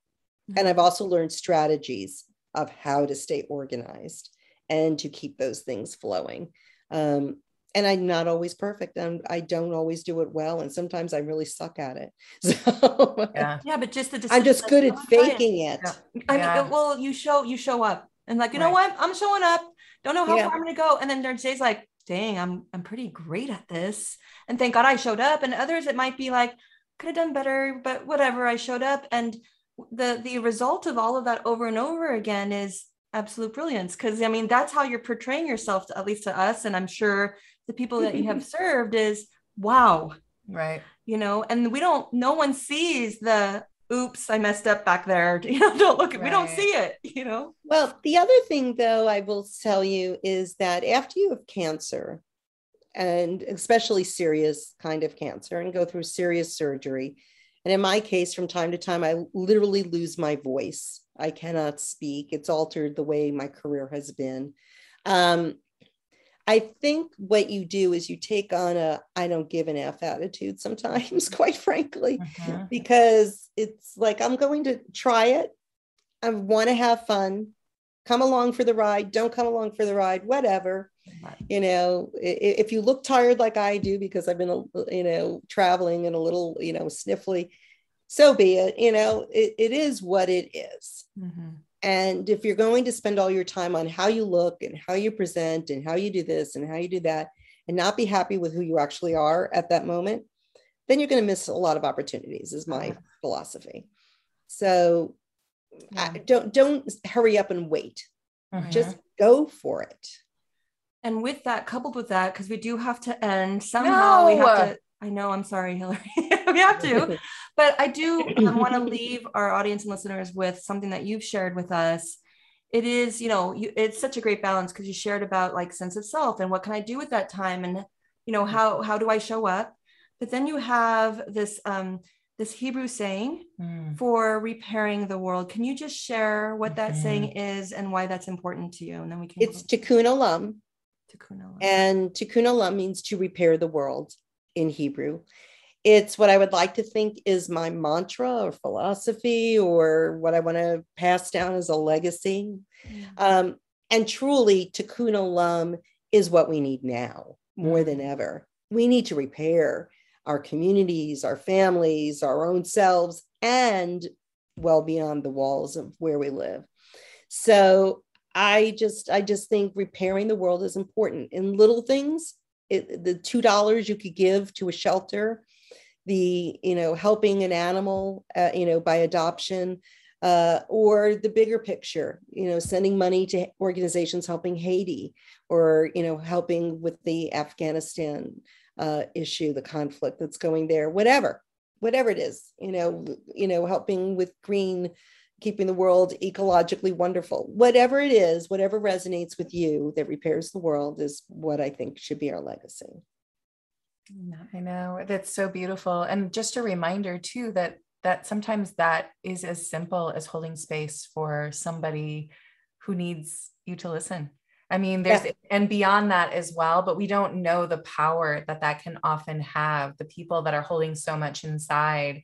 [0.49, 0.67] And mm-hmm.
[0.69, 2.25] I've also learned strategies
[2.55, 4.31] of how to stay organized
[4.69, 6.49] and to keep those things flowing.
[6.91, 7.39] Um,
[7.75, 10.61] and I'm not always perfect and I don't always do it well.
[10.61, 12.11] And sometimes I really suck at it.
[12.43, 15.81] So yeah, yeah but just the I'm just good at faking it.
[15.83, 15.93] Yeah.
[16.29, 16.61] I mean, yeah.
[16.61, 18.67] Uh, well, you show you show up and like, you right.
[18.67, 18.95] know what?
[18.99, 19.63] I'm showing up.
[20.05, 20.49] Don't know how yeah.
[20.49, 20.99] far I'm gonna go.
[21.01, 24.17] And then there's days like, dang, I'm I'm pretty great at this.
[24.49, 25.43] And thank God I showed up.
[25.43, 26.55] And others it might be like,
[26.99, 29.07] could have done better, but whatever, I showed up.
[29.13, 29.37] And
[29.93, 33.97] the the result of all of that over and over again is absolute brilliance.
[33.97, 36.65] Cause I mean, that's how you're portraying yourself, to, at least to us.
[36.65, 37.37] And I'm sure
[37.71, 40.13] the people that you have served is wow.
[40.49, 40.83] Right.
[41.07, 45.41] You know and we don't no one sees the oops i messed up back there.
[45.45, 46.25] You know don't look at right.
[46.25, 47.55] we don't see it you know?
[47.65, 52.23] Well the other thing though i will tell you is that after you have cancer
[52.95, 57.17] and especially serious kind of cancer and go through serious surgery
[57.65, 61.01] and in my case from time to time i literally lose my voice.
[61.21, 62.31] I cannot speak.
[62.33, 64.55] It's altered the way my career has been.
[65.05, 65.57] Um,
[66.51, 70.03] I think what you do is you take on a I don't give an F
[70.03, 72.65] attitude sometimes, quite frankly, uh-huh.
[72.69, 75.57] because it's like I'm going to try it.
[76.21, 77.51] I want to have fun.
[78.05, 79.13] Come along for the ride.
[79.13, 80.25] Don't come along for the ride.
[80.25, 80.91] Whatever.
[81.23, 81.37] Right.
[81.49, 86.07] You know, if you look tired like I do because I've been, you know, traveling
[86.07, 87.51] and a little, you know, sniffly,
[88.09, 88.77] so be it.
[88.77, 91.05] You know, it, it is what it is.
[91.17, 91.51] Mm-hmm.
[91.83, 94.95] And if you're going to spend all your time on how you look and how
[94.95, 97.29] you present and how you do this and how you do that,
[97.69, 100.25] and not be happy with who you actually are at that moment,
[100.89, 103.87] then you're going to miss a lot of opportunities, is my philosophy.
[104.49, 105.15] So
[105.93, 106.11] yeah.
[106.15, 108.09] I, don't don't hurry up and wait.
[108.53, 108.71] Mm-hmm.
[108.71, 110.09] Just go for it.
[111.05, 114.27] And with that, coupled with that, because we do have to end somehow, no.
[114.27, 114.79] we have to.
[115.03, 115.31] I know.
[115.31, 115.99] I'm sorry, Hillary.
[116.17, 117.19] we have to.
[117.57, 121.57] But I do want to leave our audience and listeners with something that you've shared
[121.57, 122.19] with us.
[122.73, 125.73] It is, you know, you, it's such a great balance because you shared about like
[125.73, 127.85] sense of self and what can I do with that time and,
[128.27, 129.75] you know, how how do I show up?
[130.21, 132.01] But then you have this um,
[132.39, 133.99] this Hebrew saying mm.
[133.99, 135.49] for repairing the world.
[135.49, 137.03] Can you just share what that mm-hmm.
[137.03, 139.03] saying is and why that's important to you?
[139.03, 139.43] And then we can.
[139.43, 140.57] It's tikkun olam.
[141.13, 141.59] Tikkun olam.
[141.61, 144.13] And tikkun olam means to repair the world
[144.55, 145.21] in Hebrew
[145.85, 150.41] it's what I would like to think is my mantra or philosophy or what I
[150.41, 152.59] want to pass down as a legacy.
[152.87, 153.03] Mm-hmm.
[153.17, 153.57] Um,
[153.91, 155.79] and truly, tikkun olam
[156.13, 158.11] is what we need now more than mm-hmm.
[158.11, 158.47] ever.
[158.71, 159.91] We need to repair
[160.27, 164.07] our communities, our families, our own selves, and
[164.57, 166.63] well beyond the walls of where we live.
[167.29, 168.03] So
[168.35, 172.35] I just, I just think repairing the world is important in little things.
[172.71, 175.43] It, the two dollars you could give to a shelter
[176.07, 179.81] the you know helping an animal uh, you know by adoption
[180.23, 185.15] uh, or the bigger picture you know sending money to organizations helping haiti
[185.49, 188.33] or you know helping with the afghanistan
[188.79, 191.43] uh, issue the conflict that's going there whatever
[191.81, 193.05] whatever it is you know
[193.35, 194.91] you know helping with green
[195.41, 200.59] keeping the world ecologically wonderful whatever it is whatever resonates with you that repairs the
[200.59, 203.03] world is what i think should be our legacy
[204.55, 206.03] I know that's so beautiful.
[206.03, 211.09] And just a reminder too that that sometimes that is as simple as holding space
[211.13, 212.31] for somebody
[212.85, 214.31] who needs you to listen.
[214.71, 215.33] I mean, there's yeah.
[215.51, 219.41] and beyond that as well, but we don't know the power that that can often
[219.41, 219.97] have.
[219.99, 222.23] The people that are holding so much inside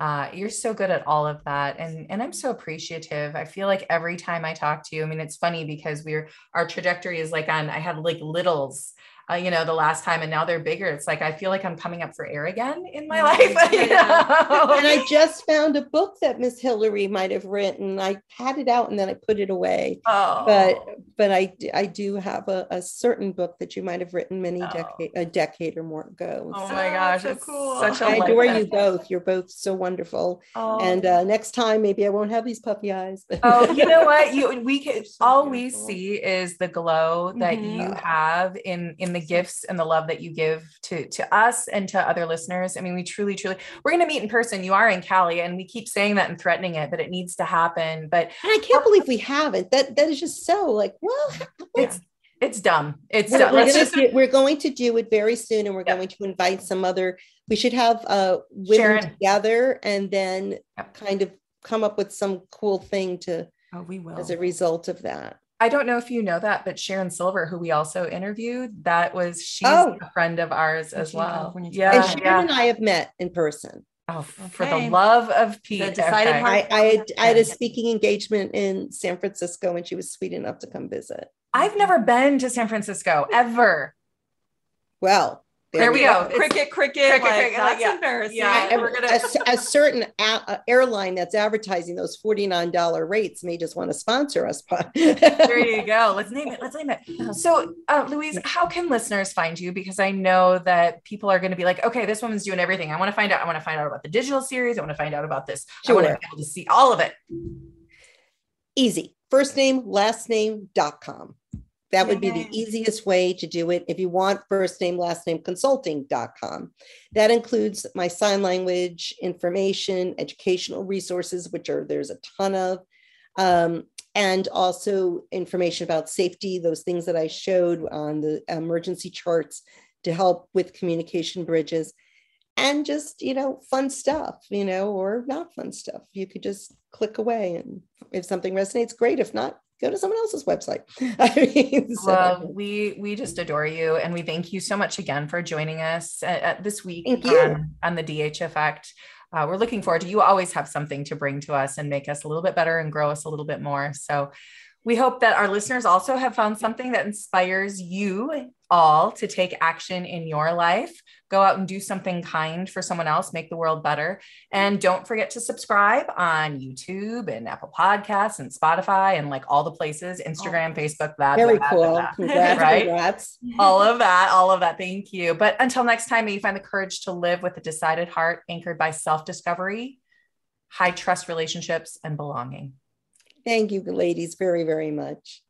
[0.00, 3.36] uh, you're so good at all of that and and i'm so appreciative.
[3.36, 6.28] I feel like every time i talk to you i mean it's funny because we're
[6.54, 8.94] our trajectory is like on i had like littles
[9.30, 10.86] uh, you know, the last time and now they're bigger.
[10.86, 13.56] It's like I feel like I'm coming up for air again in my life.
[13.70, 14.74] You know?
[14.76, 18.00] and I just found a book that Miss Hillary might have written.
[18.00, 20.00] I had it out and then I put it away.
[20.06, 20.44] Oh.
[20.46, 24.42] But but I I do have a, a certain book that you might have written
[24.42, 24.70] many oh.
[24.72, 26.50] decade a decade or more ago.
[26.54, 27.80] Oh so, my gosh, so cool.
[27.80, 29.10] Such a I adore you both.
[29.10, 30.42] You're both so wonderful.
[30.56, 30.80] Oh.
[30.80, 33.24] And uh, next time maybe I won't have these puppy eyes.
[33.42, 34.34] oh, you know what?
[34.34, 35.86] You we can so all beautiful.
[35.86, 37.80] we see is the glow that mm-hmm.
[37.80, 41.34] you have in in the the gifts and the love that you give to to
[41.34, 42.76] us and to other listeners.
[42.76, 44.64] I mean, we truly, truly, we're going to meet in person.
[44.64, 47.36] You are in Cali, and we keep saying that and threatening it, but it needs
[47.36, 48.08] to happen.
[48.10, 49.70] But and I can't believe we haven't.
[49.70, 51.32] That that is just so like, well,
[51.76, 52.00] it's
[52.40, 52.96] it's dumb.
[53.10, 53.54] It's we're, dumb.
[53.54, 56.62] We're, just, do, we're, going to do it very soon, and we're going to invite
[56.62, 57.18] some other.
[57.48, 59.10] We should have uh women Sharon.
[59.10, 60.94] together, and then yep.
[60.94, 63.48] kind of come up with some cool thing to.
[63.74, 64.18] Oh, we will.
[64.18, 65.39] As a result of that.
[65.62, 69.14] I don't know if you know that, but Sharon Silver, who we also interviewed, that
[69.14, 69.98] was she's oh.
[70.00, 71.54] a friend of ours as well.
[71.70, 72.40] Yeah, and Sharon yeah.
[72.40, 73.84] and I have met in person.
[74.08, 74.48] Oh, okay.
[74.48, 75.94] for the love of Pete!
[75.94, 76.44] decided okay.
[76.44, 80.32] I, I, had, I had a speaking engagement in San Francisco, and she was sweet
[80.32, 81.28] enough to come visit.
[81.52, 83.94] I've never been to San Francisco ever.
[85.00, 86.28] Well, there, there we go.
[86.28, 86.36] go.
[86.36, 87.56] Cricket, cricket, cricket, like, cricket.
[87.56, 87.94] That's yeah.
[87.94, 88.36] embarrassing.
[88.36, 89.06] Yeah, And we're gonna...
[89.06, 94.48] a, a, certain a, airline that's advertising those $49 rates may just want to sponsor
[94.48, 94.62] us.
[94.94, 96.12] there you go.
[96.16, 96.58] Let's name it.
[96.60, 97.34] Let's name it.
[97.36, 99.70] So, uh, Louise, how can listeners find you?
[99.70, 102.90] Because I know that people are going to be like, okay, this woman's doing everything.
[102.90, 103.40] I want to find out.
[103.40, 104.76] I want to find out about the digital series.
[104.76, 105.66] I want to find out about this.
[105.86, 105.94] Sure.
[105.94, 107.14] I want to be able to see all of it.
[108.74, 109.14] Easy.
[109.30, 111.36] First name, last name.com.
[111.92, 113.84] That would be the easiest way to do it.
[113.88, 116.70] If you want first name, last name consulting.com.
[117.12, 122.78] That includes my sign language information, educational resources, which are there's a ton of,
[123.36, 123.84] um,
[124.14, 129.62] and also information about safety, those things that I showed on the emergency charts
[130.04, 131.92] to help with communication bridges
[132.56, 136.02] and just, you know, fun stuff, you know, or not fun stuff.
[136.12, 137.82] You could just click away and
[138.12, 139.20] if something resonates, great.
[139.20, 140.82] If not, go to someone else's website.
[141.18, 142.06] I mean, so.
[142.06, 145.80] Well, we we just adore you, and we thank you so much again for joining
[145.80, 146.22] us
[146.60, 148.92] this week on, on, the DH Effect.
[149.32, 150.20] Uh, we're looking forward to you.
[150.20, 152.92] Always have something to bring to us and make us a little bit better and
[152.92, 153.92] grow us a little bit more.
[153.94, 154.32] So.
[154.82, 159.54] We hope that our listeners also have found something that inspires you all to take
[159.60, 161.02] action in your life.
[161.28, 164.20] Go out and do something kind for someone else, make the world better.
[164.52, 169.62] And don't forget to subscribe on YouTube and Apple Podcasts and Spotify and like all
[169.62, 171.36] the places, Instagram, oh, Facebook, that.
[171.36, 171.94] Very that, cool.
[171.94, 172.86] That, congrats, right?
[172.86, 173.38] Congrats.
[173.58, 174.78] All of that, all of that.
[174.78, 175.34] Thank you.
[175.34, 178.42] But until next time, may you find the courage to live with a decided heart
[178.48, 180.00] anchored by self discovery,
[180.68, 182.74] high trust relationships, and belonging.
[183.44, 185.42] Thank you, ladies, very, very much.